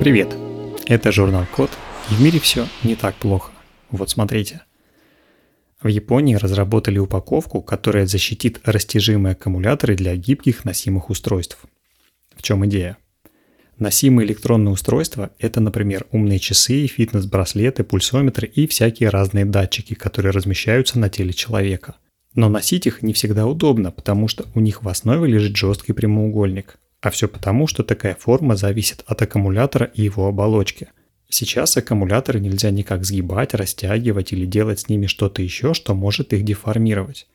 Привет! 0.00 0.34
Это 0.86 1.12
журнал 1.12 1.44
Код, 1.54 1.70
в 2.08 2.22
мире 2.22 2.40
все 2.40 2.66
не 2.84 2.96
так 2.96 3.16
плохо. 3.16 3.52
Вот 3.90 4.08
смотрите. 4.08 4.62
В 5.82 5.88
Японии 5.88 6.36
разработали 6.36 6.98
упаковку, 6.98 7.60
которая 7.60 8.06
защитит 8.06 8.60
растяжимые 8.64 9.32
аккумуляторы 9.32 9.96
для 9.96 10.16
гибких 10.16 10.64
носимых 10.64 11.10
устройств. 11.10 11.58
В 12.34 12.42
чем 12.42 12.64
идея? 12.64 12.96
Носимые 13.78 14.26
электронные 14.26 14.72
устройства– 14.72 15.32
это, 15.38 15.60
например, 15.60 16.06
умные 16.12 16.38
часы, 16.38 16.86
фитнес-браслеты, 16.86 17.84
пульсометры 17.84 18.46
и 18.46 18.66
всякие 18.66 19.10
разные 19.10 19.44
датчики, 19.44 19.92
которые 19.92 20.32
размещаются 20.32 20.98
на 20.98 21.10
теле 21.10 21.34
человека. 21.34 21.96
Но 22.34 22.48
носить 22.48 22.86
их 22.86 23.02
не 23.02 23.12
всегда 23.12 23.46
удобно, 23.46 23.90
потому 23.92 24.28
что 24.28 24.46
у 24.54 24.60
них 24.60 24.82
в 24.82 24.88
основе 24.88 25.30
лежит 25.30 25.58
жесткий 25.58 25.92
прямоугольник. 25.92 26.78
А 27.00 27.10
все 27.10 27.28
потому, 27.28 27.66
что 27.66 27.82
такая 27.82 28.14
форма 28.14 28.56
зависит 28.56 29.02
от 29.06 29.22
аккумулятора 29.22 29.86
и 29.86 30.02
его 30.02 30.26
оболочки. 30.26 30.88
Сейчас 31.28 31.76
аккумуляторы 31.76 32.40
нельзя 32.40 32.70
никак 32.70 33.04
сгибать, 33.04 33.54
растягивать 33.54 34.32
или 34.32 34.44
делать 34.44 34.80
с 34.80 34.88
ними 34.88 35.06
что-то 35.06 35.42
еще, 35.42 35.74
что 35.74 35.94
может 35.94 36.32
их 36.32 36.44
деформировать. 36.44 37.26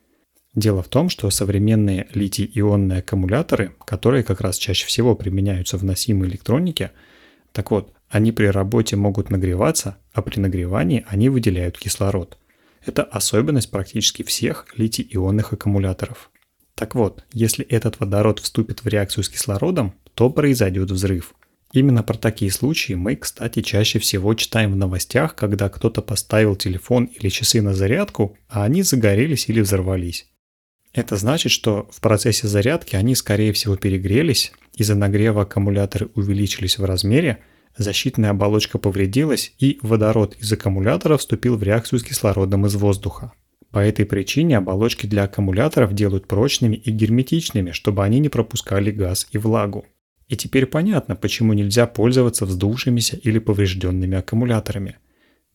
Дело 0.54 0.84
в 0.84 0.88
том, 0.88 1.10
что 1.10 1.30
современные 1.30 2.08
литий-ионные 2.14 3.00
аккумуляторы, 3.00 3.76
которые 3.86 4.24
как 4.24 4.42
раз 4.42 4.58
чаще 4.58 4.86
всего 4.86 5.16
применяются 5.16 5.78
в 5.78 5.84
носимой 5.84 6.30
электронике, 6.30 6.92
так 7.52 7.72
вот, 7.72 7.94
они 8.10 8.32
при 8.32 8.46
работе 8.46 8.96
могут 8.96 9.30
нагреваться, 9.30 9.98
а 10.14 10.22
при 10.22 10.40
нагревании 10.40 11.06
они 11.10 11.30
выделяют 11.30 11.78
кислород. 11.78 12.38
Это 12.86 13.04
особенность 13.04 13.72
практически 13.72 14.24
всех 14.24 14.68
литий-ионных 14.78 15.54
аккумуляторов. 15.54 16.30
Так 16.76 16.94
вот, 16.94 17.24
если 17.32 17.66
этот 17.66 18.00
водород 18.00 18.40
вступит 18.40 18.84
в 18.84 18.88
реакцию 18.88 19.24
с 19.24 19.30
кислородом, 19.30 19.96
то 20.14 20.30
произойдет 20.30 20.92
взрыв. 20.92 21.34
Именно 21.72 22.04
про 22.04 22.18
такие 22.18 22.52
случаи 22.52 22.94
мы, 22.94 23.16
кстати, 23.16 23.62
чаще 23.62 24.00
всего 24.00 24.34
читаем 24.34 24.74
в 24.74 24.76
новостях, 24.76 25.36
когда 25.36 25.70
кто-то 25.70 26.02
поставил 26.02 26.56
телефон 26.56 27.06
или 27.06 27.30
часы 27.30 27.62
на 27.62 27.74
зарядку, 27.74 28.38
а 28.50 28.64
они 28.64 28.82
загорелись 28.82 29.50
или 29.50 29.62
взорвались. 29.62 30.28
Это 30.94 31.18
значит, 31.18 31.52
что 31.52 31.90
в 31.92 32.00
процессе 32.00 32.48
зарядки 32.48 32.96
они, 32.96 33.16
скорее 33.16 33.52
всего, 33.52 33.76
перегрелись, 33.76 34.54
из-за 34.76 34.96
нагрева 34.96 35.42
аккумуляторы 35.42 36.10
увеличились 36.16 36.78
в 36.78 36.86
размере, 36.86 37.40
защитная 37.78 38.30
оболочка 38.30 38.78
повредилась 38.78 39.54
и 39.60 39.78
водород 39.82 40.38
из 40.40 40.52
аккумулятора 40.54 41.18
вступил 41.18 41.58
в 41.58 41.64
реакцию 41.64 42.00
с 42.00 42.04
кислородом 42.04 42.66
из 42.66 42.76
воздуха. 42.76 43.34
По 43.76 43.80
этой 43.80 44.06
причине 44.06 44.58
оболочки 44.58 45.06
для 45.06 45.24
аккумуляторов 45.24 45.92
делают 45.92 46.30
прочными 46.30 46.78
и 46.78 46.92
герметичными, 46.92 47.72
чтобы 47.72 48.06
они 48.06 48.20
не 48.20 48.30
пропускали 48.30 48.90
газ 48.90 49.28
и 49.32 49.38
влагу. 49.38 49.84
И 50.30 50.38
теперь 50.38 50.66
понятно, 50.66 51.18
почему 51.18 51.52
нельзя 51.52 51.86
пользоваться 51.86 52.46
вздувшимися 52.46 53.18
или 53.18 53.38
поврежденными 53.38 54.18
аккумуляторами. 54.18 54.96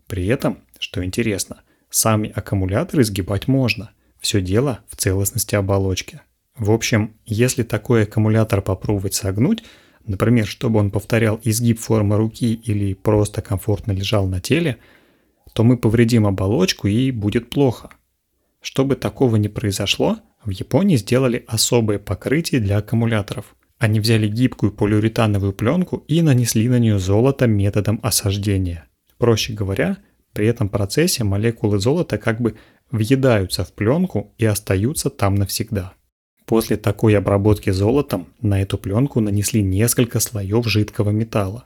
При 0.06 0.26
этом, 0.26 0.58
что 0.78 1.02
интересно, 1.02 1.62
сами 1.88 2.30
аккумуляторы 2.36 3.04
сгибать 3.04 3.48
можно. 3.48 3.92
Все 4.20 4.42
дело 4.42 4.80
в 4.91 4.96
целостности 4.96 5.54
оболочки. 5.54 6.20
В 6.58 6.72
общем, 6.72 7.14
если 7.24 7.62
такой 7.62 8.02
аккумулятор 8.02 8.60
попробовать 8.60 9.14
согнуть, 9.14 9.64
например, 10.04 10.46
чтобы 10.46 10.78
он 10.78 10.91
повторял 10.91 11.41
изгиб 11.42 11.80
формы 11.80 12.18
руки 12.18 12.52
или 12.52 12.92
просто 12.92 13.41
комфортно 13.41 13.92
лежал 13.92 14.26
на 14.26 14.42
теле, 14.42 14.76
то 15.54 15.64
мы 15.64 15.78
повредим 15.78 16.26
оболочку 16.26 16.86
и 16.86 17.10
будет 17.12 17.48
плохо. 17.48 17.88
Чтобы 18.61 18.97
такого 18.97 19.36
не 19.36 19.48
произошло, 19.48 20.19
в 20.44 20.50
Японии 20.50 20.97
сделали 20.97 21.44
особое 21.47 21.98
покрытие 21.98 22.61
для 22.61 22.78
аккумуляторов. 22.78 23.56
Они 23.78 24.00
взяли 24.00 24.28
гибкую 24.28 24.72
полиуретановую 24.72 25.53
пленку 25.53 26.05
и 26.06 26.20
нанесли 26.20 26.69
на 26.69 26.78
нее 26.78 26.98
золото 26.98 27.47
методом 27.47 27.98
осаждения. 28.03 28.86
Проще 29.16 29.55
говоря, 29.55 29.98
при 30.33 30.47
этом 30.47 30.69
процессе 30.69 31.25
молекулы 31.25 31.78
золота 31.78 32.19
как 32.19 32.41
бы 32.41 32.56
въедаются 32.91 33.65
в 33.65 33.72
пленку 33.72 34.34
и 34.38 34.44
остаются 34.44 35.10
там 35.10 35.34
навсегда. 35.34 35.94
После 36.44 36.76
такой 36.76 37.16
обработки 37.16 37.70
золотом 37.70 38.28
на 38.43 38.60
эту 38.60 38.76
пленку 38.76 39.20
нанесли 39.20 39.62
несколько 39.62 40.20
слоев 40.20 40.66
жидкого 40.66 41.10
металла. 41.10 41.65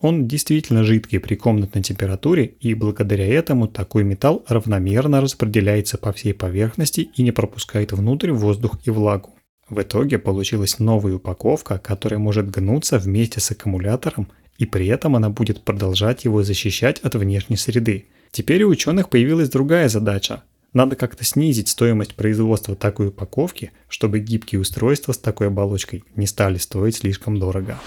Он 0.00 0.28
действительно 0.28 0.84
жидкий 0.84 1.18
при 1.18 1.34
комнатной 1.34 1.82
температуре, 1.82 2.54
и 2.60 2.74
благодаря 2.74 3.26
этому 3.26 3.66
такой 3.66 4.04
металл 4.04 4.44
равномерно 4.46 5.20
распределяется 5.20 5.98
по 5.98 6.12
всей 6.12 6.34
поверхности 6.34 7.10
и 7.14 7.22
не 7.22 7.32
пропускает 7.32 7.92
внутрь 7.92 8.30
воздух 8.30 8.78
и 8.84 8.90
влагу. 8.90 9.34
В 9.68 9.82
итоге 9.82 10.18
получилась 10.18 10.78
новая 10.78 11.14
упаковка, 11.14 11.78
которая 11.78 12.18
может 12.18 12.50
гнуться 12.50 12.98
вместе 12.98 13.40
с 13.40 13.50
аккумулятором, 13.50 14.28
и 14.56 14.66
при 14.66 14.86
этом 14.86 15.16
она 15.16 15.30
будет 15.30 15.62
продолжать 15.62 16.24
его 16.24 16.42
защищать 16.42 17.00
от 17.00 17.16
внешней 17.16 17.56
среды. 17.56 18.06
Теперь 18.30 18.62
у 18.62 18.70
ученых 18.70 19.08
появилась 19.08 19.50
другая 19.50 19.88
задача. 19.88 20.42
Надо 20.72 20.96
как-то 20.96 21.24
снизить 21.24 21.68
стоимость 21.68 22.14
производства 22.14 22.76
такой 22.76 23.08
упаковки, 23.08 23.72
чтобы 23.88 24.20
гибкие 24.20 24.60
устройства 24.60 25.12
с 25.12 25.18
такой 25.18 25.48
оболочкой 25.48 26.04
не 26.14 26.26
стали 26.26 26.58
стоить 26.58 26.96
слишком 26.96 27.38
дорого. 27.38 27.78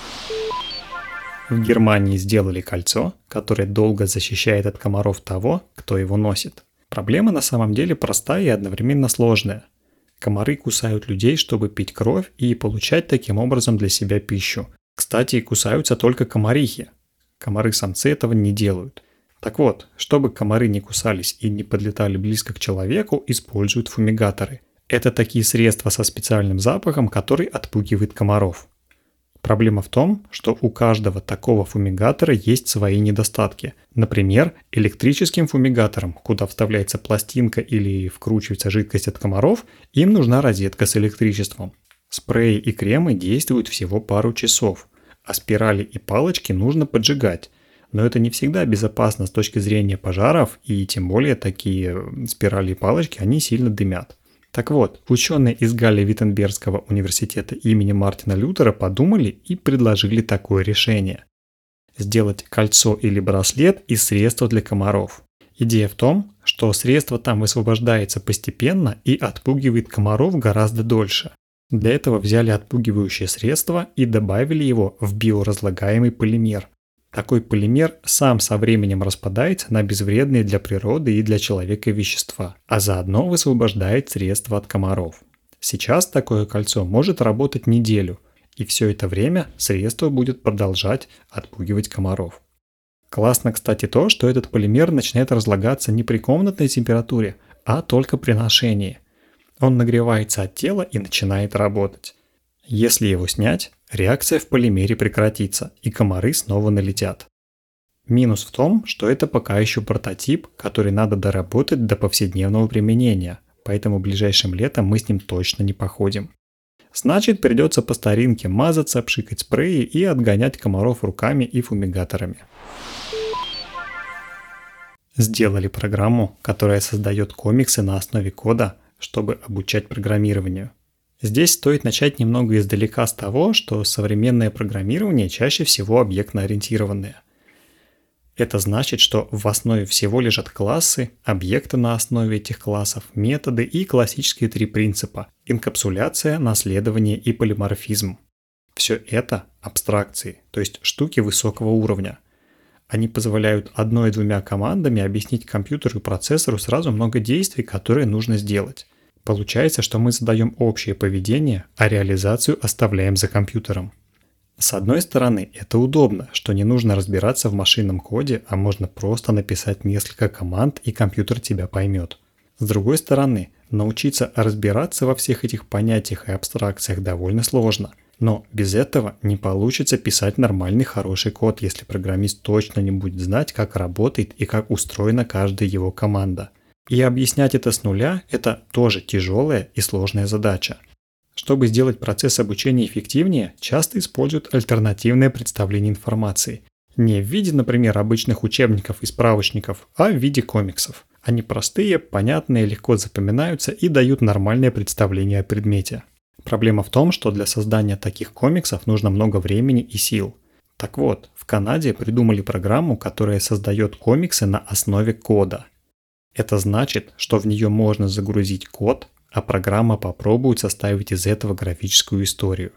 В 1.52 1.62
Германии 1.64 2.16
сделали 2.16 2.62
кольцо, 2.62 3.14
которое 3.28 3.66
долго 3.66 4.06
защищает 4.08 4.66
от 4.66 4.78
комаров 4.78 5.20
того, 5.20 5.64
кто 5.76 5.98
его 5.98 6.16
носит. 6.16 6.64
Проблема 6.88 7.34
на 7.34 7.42
самом 7.42 7.74
деле 7.74 7.94
простая 7.94 8.44
и 8.44 8.48
одновременно 8.48 9.10
сложная. 9.10 9.66
Комары 10.18 10.56
кусают 10.56 11.10
людей, 11.10 11.36
чтобы 11.36 11.68
пить 11.68 11.92
кровь 11.92 12.32
и 12.38 12.56
получать 12.56 13.10
таким 13.10 13.38
образом 13.38 13.78
для 13.78 13.90
себя 13.90 14.22
пищу. 14.22 14.70
Кстати, 14.96 15.42
кусаются 15.42 15.98
только 15.98 16.26
комарихи. 16.26 16.90
Комары-самцы 17.38 18.10
этого 18.10 18.32
не 18.32 18.54
делают. 18.54 19.04
Так 19.42 19.60
вот, 19.60 19.90
чтобы 19.98 20.30
комары 20.30 20.70
не 20.70 20.80
кусались 20.80 21.36
и 21.42 21.50
не 21.50 21.64
подлетали 21.64 22.16
близко 22.16 22.54
к 22.54 22.60
человеку, 22.60 23.26
используют 23.28 23.90
фумигаторы. 23.90 24.62
Это 24.88 25.12
такие 25.12 25.44
средства 25.44 25.90
со 25.90 26.06
специальным 26.06 26.62
запахом, 26.62 27.10
который 27.10 27.48
отпугивает 27.48 28.14
комаров. 28.14 28.70
Проблема 29.42 29.82
в 29.82 29.90
том, 29.90 30.24
что 30.30 30.58
у 30.62 30.70
каждого 30.70 31.20
такого 31.20 31.66
фумигатора 31.66 32.34
есть 32.34 32.68
свои 32.68 33.00
недостатки. 33.00 33.74
Например, 33.96 34.54
электрическим 34.72 35.48
фумигатором, 35.48 36.14
куда 36.14 36.46
вставляется 36.46 37.00
пластинка 37.00 37.60
или 37.60 38.08
вкручивается 38.08 38.70
жидкость 38.70 39.08
от 39.08 39.18
комаров, 39.18 39.66
им 39.94 40.14
нужна 40.14 40.42
розетка 40.42 40.86
с 40.86 40.96
электричеством. 40.96 41.74
Спреи 42.10 42.58
и 42.58 42.72
кремы 42.72 43.16
действуют 43.16 43.68
всего 43.68 44.00
пару 44.00 44.34
часов, 44.34 44.88
а 45.24 45.34
спирали 45.34 45.84
и 45.84 45.98
палочки 45.98 46.52
нужно 46.52 46.86
поджигать. 46.86 47.50
Но 47.92 48.06
это 48.06 48.20
не 48.20 48.30
всегда 48.30 48.64
безопасно 48.66 49.26
с 49.26 49.32
точки 49.32 49.60
зрения 49.60 49.98
пожаров, 49.98 50.60
и 50.64 50.86
тем 50.86 51.10
более 51.10 51.36
такие 51.36 52.28
спирали 52.28 52.72
и 52.72 52.76
палочки, 52.76 53.20
они 53.20 53.40
сильно 53.40 53.70
дымят. 53.70 54.18
Так 54.52 54.70
вот, 54.72 55.02
ученые 55.08 55.56
из 55.56 55.74
Галли-Виттенбергского 55.74 56.84
университета 56.90 57.56
имени 57.56 57.94
Мартина 57.94 58.34
Лютера 58.34 58.74
подумали 58.74 59.40
и 59.46 59.56
предложили 59.56 60.22
такое 60.22 60.64
решение. 60.64 61.24
Сделать 61.98 62.44
кольцо 62.44 62.94
или 62.94 63.20
браслет 63.20 63.84
из 63.88 64.04
средства 64.04 64.48
для 64.48 64.62
комаров. 64.62 65.24
Идея 65.58 65.88
в 65.88 65.94
том, 65.94 66.34
что 66.44 66.74
средство 66.74 67.18
там 67.20 67.40
высвобождается 67.40 68.20
постепенно 68.20 68.98
и 69.06 69.16
отпугивает 69.16 69.88
комаров 69.88 70.36
гораздо 70.36 70.84
дольше. 70.84 71.32
Для 71.70 71.92
этого 71.92 72.20
взяли 72.20 72.50
отпугивающее 72.50 73.30
средство 73.30 73.88
и 73.96 74.06
добавили 74.06 74.64
его 74.64 74.98
в 75.00 75.16
биоразлагаемый 75.16 76.12
полимер, 76.12 76.68
такой 77.12 77.42
полимер 77.42 77.96
сам 78.04 78.40
со 78.40 78.58
временем 78.58 79.04
распадается 79.04 79.72
на 79.72 79.84
безвредные 79.84 80.44
для 80.44 80.60
природы 80.60 81.16
и 81.16 81.22
для 81.22 81.40
человека 81.40 81.92
вещества, 81.92 82.56
а 82.68 82.80
заодно 82.80 83.28
высвобождает 83.28 84.10
средства 84.10 84.58
от 84.58 84.68
комаров. 84.68 85.22
Сейчас 85.60 86.08
такое 86.08 86.46
кольцо 86.46 86.86
может 86.86 87.22
работать 87.22 87.68
неделю, 87.68 88.20
и 88.56 88.66
все 88.66 88.90
это 88.90 89.08
время 89.08 89.48
средство 89.58 90.10
будет 90.10 90.42
продолжать 90.42 91.08
отпугивать 91.30 91.88
комаров. 91.88 92.42
Классно, 93.10 93.52
кстати, 93.52 93.88
то, 93.88 94.08
что 94.08 94.30
этот 94.30 94.48
полимер 94.48 94.90
начинает 94.92 95.32
разлагаться 95.32 95.92
не 95.92 96.04
при 96.04 96.18
комнатной 96.18 96.70
температуре, 96.70 97.36
а 97.66 97.82
только 97.82 98.18
при 98.18 98.32
ношении. 98.32 99.00
Он 99.60 99.78
нагревается 99.78 100.44
от 100.44 100.56
тела 100.56 100.82
и 100.82 100.98
начинает 100.98 101.56
работать. 101.56 102.16
Если 102.66 103.08
его 103.08 103.28
снять, 103.28 103.72
реакция 103.92 104.40
в 104.40 104.48
полимере 104.48 104.96
прекратится, 104.96 105.74
и 105.82 105.92
комары 105.92 106.34
снова 106.34 106.70
налетят. 106.70 107.28
Минус 108.08 108.44
в 108.44 108.52
том, 108.52 108.86
что 108.86 109.10
это 109.10 109.28
пока 109.28 109.60
еще 109.60 109.82
прототип, 109.82 110.48
который 110.58 110.92
надо 110.92 111.16
доработать 111.16 111.86
до 111.86 111.96
повседневного 111.96 112.68
применения, 112.68 113.40
поэтому 113.64 114.00
ближайшим 114.00 114.54
летом 114.54 114.86
мы 114.86 115.00
с 115.00 115.08
ним 115.08 115.20
точно 115.20 115.64
не 115.64 115.74
походим. 115.74 116.32
Значит, 116.94 117.40
придется 117.40 117.82
по 117.82 117.94
старинке 117.94 118.50
мазаться, 118.50 119.02
пшикать 119.02 119.40
спреи 119.40 119.84
и 119.84 120.04
отгонять 120.04 120.58
комаров 120.58 121.04
руками 121.04 121.46
и 121.46 121.62
фумигаторами. 121.62 122.38
Сделали 125.16 125.68
программу, 125.68 126.38
которая 126.42 126.82
создает 126.82 127.34
комиксы 127.34 127.82
на 127.82 127.96
основе 127.98 128.32
кода, 128.32 128.78
чтобы 128.98 129.40
обучать 129.48 129.88
программированию– 129.88 130.72
Здесь 131.22 131.54
стоит 131.54 131.84
начать 131.84 132.18
немного 132.18 132.58
издалека 132.58 133.06
с 133.06 133.14
того, 133.14 133.54
что 133.54 133.84
современное 133.84 134.50
программирование 134.50 135.30
чаще 135.30 135.64
всего 135.64 136.02
объектно-ориентированное. 136.02 137.22
Это 138.36 138.58
значит, 138.58 139.00
что 139.00 139.28
в 139.30 139.48
основе 139.48 139.86
всего 139.86 140.20
лежат 140.20 140.50
классы, 140.50 141.12
объекты 141.24 141.78
на 141.78 141.94
основе 141.94 142.38
этих 142.38 142.58
классов, 142.58 143.04
методы 143.14 143.64
и 143.64 143.86
классические 143.86 144.50
три 144.50 144.66
принципа– 144.66 145.28
инкапсуляция, 145.46 146.40
наследование 146.40 147.18
и 147.18 147.34
полиморфизм. 147.34 148.18
Все 148.74 148.96
это 149.08 149.46
абстракции, 149.62 150.42
то 150.50 150.60
есть 150.60 150.80
штуки 150.82 151.20
высокого 151.20 151.70
уровня. 151.70 152.18
Они 152.88 153.08
позволяют 153.08 153.72
одной-двумя 153.76 154.42
командами 154.42 155.04
объяснить 155.04 155.46
компьютеру 155.46 156.00
и 156.00 156.02
процессору 156.02 156.58
сразу 156.58 156.92
много 156.92 157.20
действий, 157.20 157.64
которые 157.64 158.08
нужно 158.08 158.38
сделать. 158.38 158.88
Получается, 159.24 159.82
что 159.82 160.00
мы 160.00 160.12
задаем 160.12 160.56
общее 160.58 160.96
поведение, 160.96 161.66
а 161.76 161.88
реализацию 161.88 162.58
оставляем 162.62 163.16
за 163.16 163.28
компьютером. 163.28 163.92
С 164.58 164.74
одной 164.74 165.02
стороны, 165.02 165.50
это 165.54 165.78
удобно, 165.78 166.30
что 166.34 166.54
не 166.54 166.64
нужно 166.64 166.96
разбираться 166.96 167.50
в 167.50 167.54
машинном 167.54 168.00
коде, 168.00 168.44
а 168.48 168.56
можно 168.56 168.88
просто 168.88 169.32
написать 169.32 169.86
несколько 169.86 170.30
команд 170.30 170.80
и 170.84 170.92
компьютер 170.92 171.40
тебя 171.40 171.68
поймет. 171.68 172.20
С 172.60 172.66
другой 172.68 172.98
стороны, 172.98 173.50
научиться 173.72 174.32
разбираться 174.36 175.06
во 175.06 175.16
всех 175.16 175.44
этих 175.44 175.66
понятиях 175.66 176.30
и 176.30 176.32
абстракциях 176.32 177.00
довольно 177.02 177.44
сложно. 177.44 177.94
Но 178.20 178.46
без 178.54 178.76
этого 178.76 179.16
не 179.24 179.36
получится 179.36 179.98
писать 179.98 180.38
нормальный 180.38 180.84
хороший 180.84 181.32
код, 181.32 181.64
если 181.64 181.86
программист 181.86 182.44
точно 182.44 182.82
не 182.82 182.92
будет 182.92 183.20
знать, 183.20 183.52
как 183.54 183.76
работает 183.76 184.34
и 184.38 184.46
как 184.46 184.70
устроена 184.70 185.26
каждая 185.26 185.70
его 185.70 185.92
команда– 185.92 186.50
и 186.90 187.02
объяснять 187.02 187.56
это 187.56 187.72
с 187.72 187.84
нуля– 187.84 188.24
это 188.30 188.64
тоже 188.72 189.02
тяжелая 189.02 189.70
и 189.74 189.82
сложная 189.82 190.28
задача. 190.28 190.78
Чтобы 191.36 191.68
сделать 191.68 192.00
процесс 192.00 192.40
обучения 192.40 192.86
эффективнее, 192.86 193.54
часто 193.60 194.00
используют 194.00 194.54
альтернативное 194.54 195.30
представление 195.30 195.92
информации. 195.92 196.64
Не 196.98 197.22
в 197.22 197.26
виде, 197.26 197.54
например, 197.54 197.98
обычных 197.98 198.44
учебников 198.44 198.98
и 199.02 199.06
справочников, 199.06 199.88
а 199.96 200.10
в 200.10 200.16
виде 200.18 200.42
комиксов. 200.42 201.06
Они 201.22 201.42
простые, 201.42 202.00
понятные, 202.00 202.66
легко 202.66 202.98
запоминаются 202.98 203.72
и 203.72 203.88
дают 203.88 204.22
нормальное 204.22 204.72
представление 204.72 205.40
о 205.40 205.44
предмете. 205.44 206.04
Проблема 206.44 206.84
в 206.84 206.90
том, 206.90 207.12
что 207.12 207.32
для 207.32 207.46
создания 207.46 207.96
таких 207.96 208.34
комиксов 208.34 208.88
нужно 208.88 209.10
много 209.10 209.38
времени 209.38 209.82
и 209.82 209.98
сил. 209.98 210.36
Так 210.78 210.98
вот, 210.98 211.30
в 211.36 211.46
Канаде 211.46 211.94
придумали 211.94 212.42
программу, 212.42 212.98
которая 212.98 213.40
создает 213.40 213.96
комиксы 213.96 214.48
на 214.48 214.58
основе 214.58 215.14
кода. 215.14 215.68
Это 216.36 216.58
значит, 216.58 217.14
что 217.18 217.40
в 217.40 217.46
нее 217.46 217.70
можно 217.70 218.08
загрузить 218.08 218.68
код, 218.68 219.08
а 219.32 219.42
программа 219.42 219.98
попробует 219.98 220.60
составить 220.60 221.12
из 221.12 221.28
этого 221.28 221.54
графическую 221.54 222.24
историю. 222.24 222.72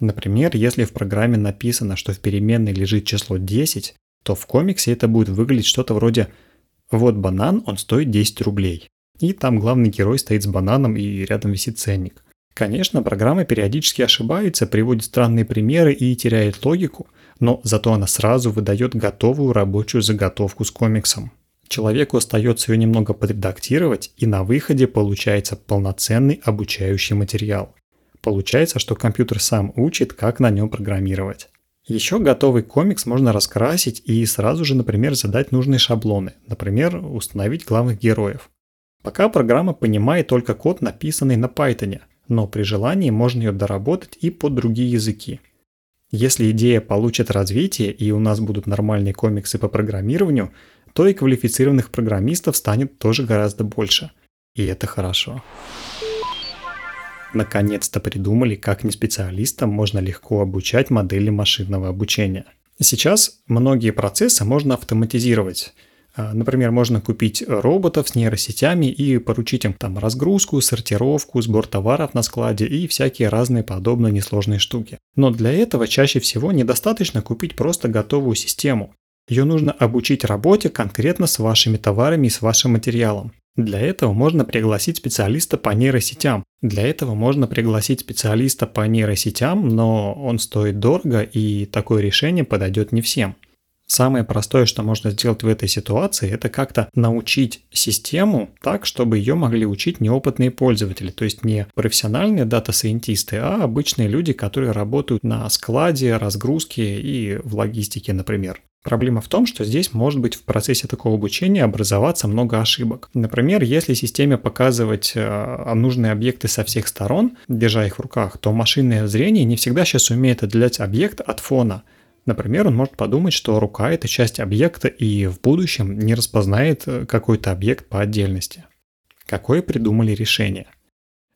Например, 0.00 0.54
если 0.54 0.84
в 0.84 0.92
программе 0.92 1.36
написано, 1.36 1.96
что 1.96 2.12
в 2.12 2.20
переменной 2.20 2.72
лежит 2.72 3.04
число 3.04 3.36
10, 3.36 3.94
то 4.22 4.34
в 4.34 4.46
комиксе 4.46 4.92
это 4.92 5.08
будет 5.08 5.28
выглядеть 5.28 5.66
что-то 5.66 5.94
вроде 5.94 6.28
«Вот 6.90 7.16
банан, 7.16 7.62
он 7.66 7.78
стоит 7.78 8.10
10 8.10 8.40
рублей». 8.42 8.88
И 9.18 9.32
там 9.32 9.58
главный 9.58 9.90
герой 9.90 10.18
стоит 10.18 10.44
с 10.44 10.46
бананом 10.46 10.96
и 10.96 11.24
рядом 11.24 11.50
висит 11.50 11.78
ценник. 11.78 12.22
Конечно, 12.54 13.02
программа 13.02 13.44
периодически 13.44 14.02
ошибается, 14.02 14.66
приводит 14.66 15.04
странные 15.04 15.44
примеры 15.44 15.92
и 15.92 16.14
теряет 16.14 16.64
логику, 16.64 17.08
но 17.40 17.60
зато 17.64 17.92
она 17.92 18.06
сразу 18.06 18.50
выдает 18.50 18.94
готовую 18.94 19.52
рабочую 19.52 20.02
заготовку 20.02 20.64
с 20.64 20.70
комиксом. 20.70 21.32
Человеку 21.68 22.16
остается 22.16 22.72
ее 22.72 22.78
немного 22.78 23.12
подредактировать, 23.12 24.12
и 24.16 24.26
на 24.26 24.42
выходе 24.42 24.86
получается 24.86 25.54
полноценный 25.54 26.40
обучающий 26.42 27.14
материал. 27.14 27.74
Получается, 28.22 28.78
что 28.78 28.94
компьютер 28.94 29.40
сам 29.40 29.72
учит, 29.76 30.12
как 30.14 30.40
на 30.40 30.50
нем 30.50 30.70
программировать. 30.70 31.48
Еще 31.86 32.18
готовый 32.18 32.62
комикс 32.62 33.06
можно 33.06 33.32
раскрасить 33.32 34.02
и 34.04 34.24
сразу 34.26 34.64
же, 34.64 34.74
например, 34.74 35.14
задать 35.14 35.52
нужные 35.52 35.78
шаблоны, 35.78 36.34
например, 36.46 36.96
установить 36.96 37.64
главных 37.64 37.98
героев. 37.98 38.50
Пока 39.02 39.28
программа 39.28 39.72
понимает 39.72 40.26
только 40.26 40.54
код, 40.54 40.80
написанный 40.80 41.36
на 41.36 41.46
Python, 41.46 42.00
но 42.28 42.46
при 42.46 42.62
желании 42.62 43.10
можно 43.10 43.42
ее 43.42 43.52
доработать 43.52 44.18
и 44.20 44.30
под 44.30 44.54
другие 44.54 44.90
языки. 44.90 45.40
Если 46.10 46.50
идея 46.50 46.80
получит 46.80 47.30
развитие 47.30 47.92
и 47.92 48.10
у 48.12 48.18
нас 48.18 48.40
будут 48.40 48.66
нормальные 48.66 49.12
комиксы 49.12 49.58
по 49.58 49.68
программированию, 49.68 50.52
то 50.92 51.06
и 51.06 51.14
квалифицированных 51.14 51.90
программистов 51.90 52.56
станет 52.56 52.98
тоже 52.98 53.24
гораздо 53.24 53.64
больше. 53.64 54.10
И 54.54 54.64
это 54.64 54.86
хорошо. 54.86 55.42
Наконец-то 57.34 58.00
придумали, 58.00 58.54
как 58.54 58.84
не 58.84 58.90
специалистам 58.90 59.70
можно 59.70 59.98
легко 59.98 60.40
обучать 60.40 60.90
модели 60.90 61.30
машинного 61.30 61.88
обучения. 61.88 62.46
Сейчас 62.80 63.40
многие 63.46 63.90
процессы 63.90 64.44
можно 64.44 64.74
автоматизировать. 64.74 65.74
А, 66.14 66.32
например, 66.32 66.70
можно 66.70 67.00
купить 67.00 67.44
роботов 67.46 68.08
с 68.08 68.14
нейросетями 68.14 68.86
и 68.86 69.18
поручить 69.18 69.64
им 69.64 69.74
там 69.74 69.98
разгрузку, 69.98 70.60
сортировку, 70.60 71.40
сбор 71.42 71.66
товаров 71.66 72.14
на 72.14 72.22
складе 72.22 72.66
и 72.66 72.88
всякие 72.88 73.28
разные 73.28 73.62
подобные 73.62 74.12
несложные 74.12 74.58
штуки. 74.58 74.98
Но 75.14 75.30
для 75.30 75.52
этого 75.52 75.86
чаще 75.86 76.18
всего 76.18 76.50
недостаточно 76.50 77.22
купить 77.22 77.54
просто 77.54 77.88
готовую 77.88 78.34
систему. 78.34 78.94
Ее 79.28 79.44
нужно 79.44 79.72
обучить 79.72 80.24
работе 80.24 80.70
конкретно 80.70 81.26
с 81.26 81.38
вашими 81.38 81.76
товарами 81.76 82.26
и 82.26 82.30
с 82.30 82.40
вашим 82.40 82.72
материалом. 82.72 83.32
Для 83.56 83.80
этого 83.80 84.12
можно 84.12 84.44
пригласить 84.44 84.98
специалиста 84.98 85.56
по 85.56 85.70
нейросетям. 85.70 86.44
Для 86.62 86.86
этого 86.86 87.14
можно 87.14 87.48
пригласить 87.48 88.00
специалиста 88.00 88.66
по 88.66 88.86
нейросетям, 88.86 89.68
но 89.68 90.14
он 90.14 90.38
стоит 90.38 90.78
дорого 90.78 91.22
и 91.22 91.66
такое 91.66 92.00
решение 92.00 92.44
подойдет 92.44 92.92
не 92.92 93.02
всем. 93.02 93.34
Самое 93.90 94.22
простое, 94.22 94.66
что 94.66 94.82
можно 94.82 95.10
сделать 95.10 95.42
в 95.42 95.48
этой 95.48 95.66
ситуации, 95.66 96.30
это 96.30 96.50
как-то 96.50 96.90
научить 96.94 97.64
систему 97.72 98.50
так, 98.62 98.84
чтобы 98.84 99.16
ее 99.16 99.34
могли 99.34 99.64
учить 99.64 99.98
неопытные 99.98 100.50
пользователи, 100.50 101.10
то 101.10 101.24
есть 101.24 101.42
не 101.42 101.66
профессиональные 101.74 102.44
дата-сайентисты, 102.44 103.38
а 103.38 103.64
обычные 103.64 104.06
люди, 104.06 104.34
которые 104.34 104.72
работают 104.72 105.24
на 105.24 105.48
складе, 105.48 106.18
разгрузке 106.18 107.00
и 107.00 107.38
в 107.42 107.56
логистике, 107.56 108.12
например. 108.12 108.60
Проблема 108.84 109.20
в 109.20 109.28
том, 109.28 109.44
что 109.46 109.64
здесь 109.64 109.92
может 109.92 110.20
быть 110.20 110.36
в 110.36 110.44
процессе 110.44 110.86
такого 110.86 111.16
обучения 111.16 111.64
образоваться 111.64 112.28
много 112.28 112.60
ошибок. 112.60 113.10
Например, 113.12 113.62
если 113.62 113.92
системе 113.94 114.38
показывать 114.38 115.12
э, 115.14 115.74
нужные 115.74 116.12
объекты 116.12 116.46
со 116.46 116.62
всех 116.64 116.86
сторон, 116.86 117.36
держа 117.48 117.84
их 117.86 117.98
в 117.98 118.02
руках, 118.02 118.38
то 118.38 118.52
машинное 118.52 119.08
зрение 119.08 119.44
не 119.44 119.56
всегда 119.56 119.84
сейчас 119.84 120.10
умеет 120.10 120.44
отделять 120.44 120.78
объект 120.78 121.20
от 121.20 121.40
фона. 121.40 121.82
Например, 122.24 122.68
он 122.68 122.76
может 122.76 122.96
подумать, 122.96 123.32
что 123.32 123.58
рука– 123.58 123.90
это 123.92 124.06
часть 124.06 124.38
объекта 124.38 124.86
и 124.86 125.26
в 125.26 125.40
будущем 125.40 125.98
не 125.98 126.14
распознает 126.14 126.84
э, 126.86 127.04
какой-то 127.04 127.50
объект 127.50 127.88
по 127.88 128.00
отдельности. 128.00 128.64
Какое 129.26 129.60
придумали 129.60 130.12
решение? 130.12 130.66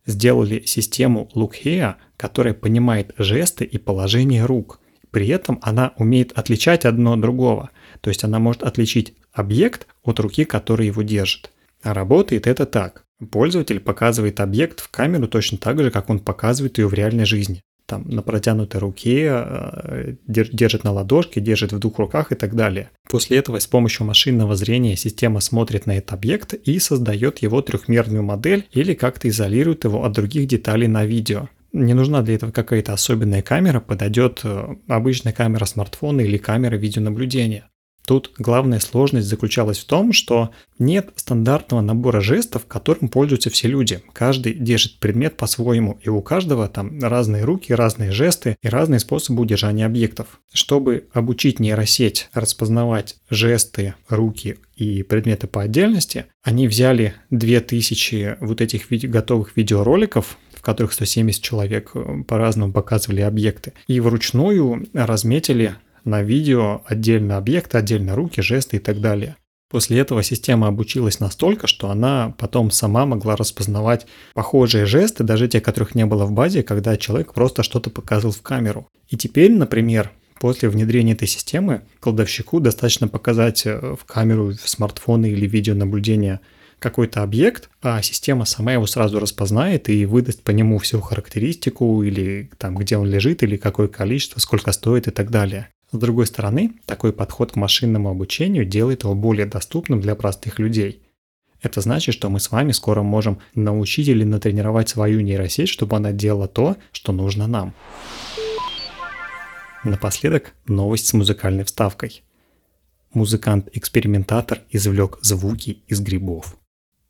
Сделали 0.06 0.62
систему 0.64 1.28
Look 1.34 1.96
которая 2.16 2.54
понимает 2.54 3.12
жесты 3.18 3.64
и 3.64 3.78
положение 3.78 4.46
рук– 4.46 4.78
при 5.12 5.28
этом 5.28 5.60
она 5.62 5.92
умеет 5.96 6.32
отличать 6.32 6.84
одно 6.84 7.12
от 7.12 7.20
другого. 7.20 7.70
То 8.00 8.10
есть 8.10 8.24
она 8.24 8.40
может 8.40 8.64
отличить 8.64 9.14
объект 9.32 9.86
от 10.02 10.18
руки, 10.18 10.44
которая 10.44 10.88
его 10.88 11.02
держит. 11.02 11.52
А 11.82 11.94
работает 11.94 12.46
это 12.46 12.66
так. 12.66 13.04
Пользователь 13.30 13.78
показывает 13.78 14.40
объект 14.40 14.80
в 14.80 14.90
камеру 14.90 15.28
точно 15.28 15.58
так 15.58 15.80
же, 15.80 15.90
как 15.90 16.10
он 16.10 16.18
показывает 16.18 16.78
ее 16.78 16.88
в 16.88 16.94
реальной 16.94 17.26
жизни. 17.26 17.60
Там 17.86 18.08
на 18.08 18.22
протянутой 18.22 18.80
руке, 18.80 19.28
э, 19.30 20.14
держит 20.26 20.82
на 20.82 20.92
ладошке, 20.92 21.40
держит 21.40 21.72
в 21.72 21.78
двух 21.78 21.98
руках 21.98 22.32
и 22.32 22.34
так 22.34 22.54
далее. 22.54 22.90
После 23.08 23.36
этого 23.36 23.58
с 23.58 23.66
помощью 23.66 24.06
машинного 24.06 24.56
зрения 24.56 24.96
система 24.96 25.40
смотрит 25.40 25.86
на 25.86 25.98
этот 25.98 26.14
объект 26.14 26.54
и 26.54 26.78
создает 26.78 27.40
его 27.40 27.60
трехмерную 27.60 28.22
модель 28.22 28.66
или 28.72 28.94
как-то 28.94 29.28
изолирует 29.28 29.84
его 29.84 30.04
от 30.04 30.12
других 30.12 30.46
деталей 30.46 30.88
на 30.88 31.04
видео. 31.04 31.48
Не 31.72 31.94
нужна 31.94 32.22
для 32.22 32.34
этого 32.34 32.52
какая-то 32.52 32.92
особенная 32.92 33.42
камера, 33.42 33.80
подойдет 33.80 34.40
э, 34.44 34.76
обычная 34.88 35.32
камера 35.32 35.64
смартфона 35.64 36.20
или 36.20 36.36
камера 36.36 36.76
видеонаблюдения. 36.76 37.70
Тут 38.06 38.32
главная 38.36 38.80
сложность 38.80 39.28
заключалась 39.28 39.78
в 39.78 39.84
том, 39.84 40.12
что 40.12 40.50
нет 40.78 41.10
стандартного 41.14 41.80
набора 41.80 42.20
жестов, 42.20 42.66
которым 42.66 43.08
пользуются 43.08 43.48
все 43.48 43.68
люди. 43.68 44.02
Каждый 44.12 44.54
держит 44.54 44.98
предмет 44.98 45.36
по-своему, 45.36 45.98
и 46.02 46.08
у 46.08 46.20
каждого 46.20 46.68
там 46.68 46.98
разные 47.00 47.44
руки, 47.44 47.72
разные 47.72 48.10
жесты 48.10 48.56
и 48.60 48.68
разные 48.68 48.98
способы 48.98 49.42
удержания 49.42 49.86
объектов. 49.86 50.40
Чтобы 50.52 51.06
обучить 51.12 51.60
нейросеть 51.60 52.28
распознавать 52.34 53.16
жесты, 53.30 53.94
руки 54.08 54.58
и 54.74 55.04
предметы 55.04 55.46
по 55.46 55.62
отдельности, 55.62 56.26
они 56.42 56.66
взяли 56.66 57.14
2000 57.30 58.38
вот 58.40 58.60
этих 58.60 58.90
готовых 58.90 59.56
видеороликов, 59.56 60.36
в 60.62 60.64
которых 60.64 60.92
170 60.92 61.42
человек 61.42 61.90
э, 61.94 62.22
по-разному 62.26 62.72
показывали 62.72 63.20
объекты, 63.20 63.72
и 63.88 63.98
вручную 63.98 64.86
разметили 64.94 65.74
на 66.04 66.22
видео 66.22 66.82
отдельно 66.86 67.36
объекты, 67.36 67.78
отдельно 67.78 68.14
руки, 68.14 68.40
жесты 68.42 68.76
и 68.76 68.78
так 68.78 69.00
далее. 69.00 69.34
После 69.68 69.98
этого 69.98 70.22
система 70.22 70.68
обучилась 70.68 71.18
настолько, 71.18 71.66
что 71.66 71.90
она 71.90 72.32
потом 72.38 72.70
сама 72.70 73.06
могла 73.06 73.34
распознавать 73.34 74.06
похожие 74.34 74.86
жесты, 74.86 75.24
даже 75.24 75.48
те, 75.48 75.60
которых 75.60 75.96
не 75.96 76.06
было 76.06 76.26
в 76.26 76.32
базе, 76.32 76.62
когда 76.62 76.96
человек 76.96 77.34
просто 77.34 77.64
что-то 77.64 77.90
показывал 77.90 78.32
в 78.32 78.42
камеру. 78.42 78.86
И 79.08 79.16
теперь, 79.16 79.50
например, 79.50 80.12
после 80.38 80.68
внедрения 80.68 81.14
этой 81.14 81.26
системы 81.26 81.82
кладовщику 81.98 82.60
достаточно 82.60 83.08
показать 83.08 83.66
э, 83.66 83.96
в 83.98 84.04
камеру, 84.04 84.52
в 84.52 84.68
смартфоны 84.68 85.30
или 85.30 85.48
видеонаблюдение 85.48 86.38
какой-то 86.82 87.22
объект, 87.22 87.70
а 87.80 88.02
система 88.02 88.44
сама 88.44 88.74
его 88.74 88.86
сразу 88.86 89.20
распознает 89.20 89.88
и 89.88 90.04
выдаст 90.04 90.42
по 90.42 90.50
нему 90.50 90.78
всю 90.78 91.00
характеристику 91.00 92.02
или 92.02 92.50
там, 92.58 92.76
где 92.76 92.98
он 92.98 93.08
лежит, 93.08 93.42
или 93.42 93.56
какое 93.56 93.88
количество, 93.88 94.40
сколько 94.40 94.72
стоит 94.72 95.08
и 95.08 95.10
так 95.10 95.30
далее. 95.30 95.68
С 95.92 95.98
другой 95.98 96.26
стороны, 96.26 96.72
такой 96.86 97.12
подход 97.12 97.52
к 97.52 97.56
машинному 97.56 98.10
обучению 98.10 98.64
делает 98.64 99.04
его 99.04 99.14
более 99.14 99.46
доступным 99.46 100.00
для 100.00 100.14
простых 100.14 100.58
людей. 100.58 101.02
Это 101.60 101.80
значит, 101.80 102.14
что 102.14 102.28
мы 102.28 102.40
с 102.40 102.50
вами 102.50 102.72
скоро 102.72 103.02
можем 103.02 103.38
научить 103.54 104.08
или 104.08 104.24
натренировать 104.24 104.88
свою 104.88 105.20
нейросеть, 105.20 105.68
чтобы 105.68 105.96
она 105.96 106.12
делала 106.12 106.48
то, 106.48 106.76
что 106.90 107.12
нужно 107.12 107.46
нам. 107.46 107.74
Напоследок 109.84 110.54
новость 110.66 111.06
с 111.06 111.12
музыкальной 111.12 111.64
вставкой. 111.64 112.22
Музыкант-экспериментатор 113.14 114.62
извлек 114.70 115.18
звуки 115.20 115.82
из 115.86 116.00
грибов. 116.00 116.56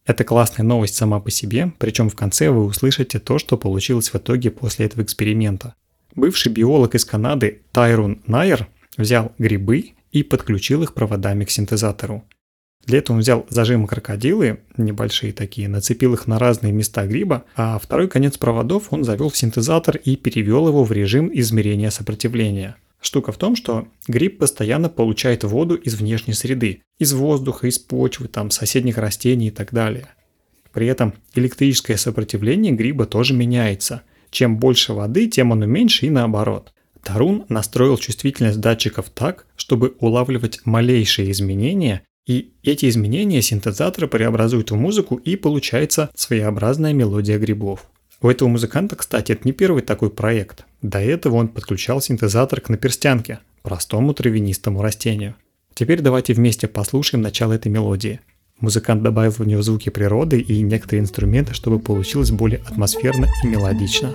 Это 0.05 0.25
классная 0.25 0.65
новость 0.65 0.97
сама 0.97 1.21
по 1.21 1.31
себе, 1.31 1.73
причем 1.79 2.11
в 2.11 2.17
конце 2.17 2.51
вы 2.51 2.65
услышите 2.65 3.21
то, 3.21 3.39
что 3.39 3.57
получилось 3.57 4.13
в 4.13 4.17
итоге 4.17 4.51
после 4.51 4.87
этого 4.87 5.03
эксперимента. 5.03 5.75
Бывший 6.15 6.53
биолог 6.53 6.95
из 6.95 7.05
Канады 7.05 7.63
Тайрун 7.71 8.21
Найер 8.27 8.69
взял 8.97 9.33
грибы 9.39 9.93
и 10.11 10.23
подключил 10.23 10.83
их 10.83 10.93
проводами 10.93 11.45
к 11.45 11.51
синтезатору. 11.51 12.25
Для 12.85 12.99
этого 12.99 13.17
он 13.17 13.21
взял 13.21 13.47
зажимы 13.49 13.87
крокодилы, 13.87 14.59
небольшие 14.77 15.33
такие, 15.33 15.69
нацепил 15.69 16.15
их 16.15 16.27
на 16.27 16.41
разные 16.41 16.73
места 16.73 17.07
гриба, 17.07 17.45
а 17.55 17.79
второй 17.79 18.09
конец 18.09 18.37
проводов 18.37 18.93
он 18.93 19.05
завел 19.05 19.31
в 19.31 19.37
синтезатор 19.37 19.97
и 19.97 20.17
перевел 20.17 20.67
его 20.67 20.83
в 20.83 20.91
режим 20.91 21.31
измерения 21.33 21.91
сопротивления. 21.91 22.77
Штука 23.03 23.33
в 23.33 23.37
том, 23.37 23.55
что 23.57 23.87
гриб 24.09 24.39
постоянно 24.39 24.89
получает 24.89 25.45
воду 25.45 25.75
из 25.75 25.95
внешней 25.97 26.33
среды, 26.33 26.81
из 26.99 27.13
воздуха, 27.13 27.67
из 27.67 27.79
почвы, 27.79 28.29
там, 28.29 28.51
соседних 28.51 28.97
растений 28.97 29.49
и 29.49 29.51
так 29.51 29.75
далее. 29.75 30.09
При 30.73 30.87
этом 30.87 31.13
электрическое 31.35 31.99
сопротивление 31.99 32.73
гриба 32.73 33.05
тоже 33.05 33.35
меняется– 33.35 34.03
чем 34.33 34.57
больше 34.57 34.95
воды, 34.95 35.29
тем 35.29 35.53
оно 35.53 35.67
меньше 35.67 36.07
и 36.07 36.11
наоборот. 36.11 36.73
Тарун 37.05 37.45
настроил 37.49 37.99
чувствительность 37.99 38.61
датчиков 38.61 39.11
так, 39.11 39.47
чтобы 39.57 39.95
улавливать 40.01 40.61
малейшие 40.65 41.31
изменения, 41.31 42.03
и 42.27 42.55
эти 42.63 42.89
изменения 42.89 43.43
синтезаторы 43.43 44.09
преобразуют 44.09 44.71
в 44.71 44.77
музыку 44.77 45.17
и 45.17 45.37
получается 45.37 46.11
своеобразная 46.15 46.95
мелодия 46.95 47.39
грибов. 47.39 47.87
У 48.23 48.29
этого 48.29 48.49
музыканта, 48.49 48.97
кстати, 48.97 49.33
это 49.33 49.43
не 49.45 49.53
первый 49.53 49.83
такой 49.83 50.09
проект. 50.09 50.65
До 50.81 51.01
этого 51.01 51.37
он 51.37 51.49
подключал 51.49 52.01
синтезатор 52.01 52.61
к 52.61 52.69
наперстянке, 52.69 53.41
простому 53.63 54.15
травянистому 54.15 54.81
растению. 54.81 55.35
Теперь 55.75 56.01
давайте 56.01 56.33
вместе 56.33 56.69
послушаем 56.69 57.23
начало 57.23 57.53
этой 57.55 57.69
мелодии– 57.69 58.21
Музыкант 58.63 59.03
добавил 59.03 59.33
в 59.33 59.41
нее 59.41 59.61
звуки 59.61 59.89
природы 59.89 60.39
и 60.39 60.63
некоторые 60.63 61.03
инструменты, 61.03 61.53
чтобы 61.53 61.81
получилось 61.81 62.31
более 62.31 62.61
атмосферно 62.61 63.27
и 63.43 63.49
мелодично. 63.49 64.15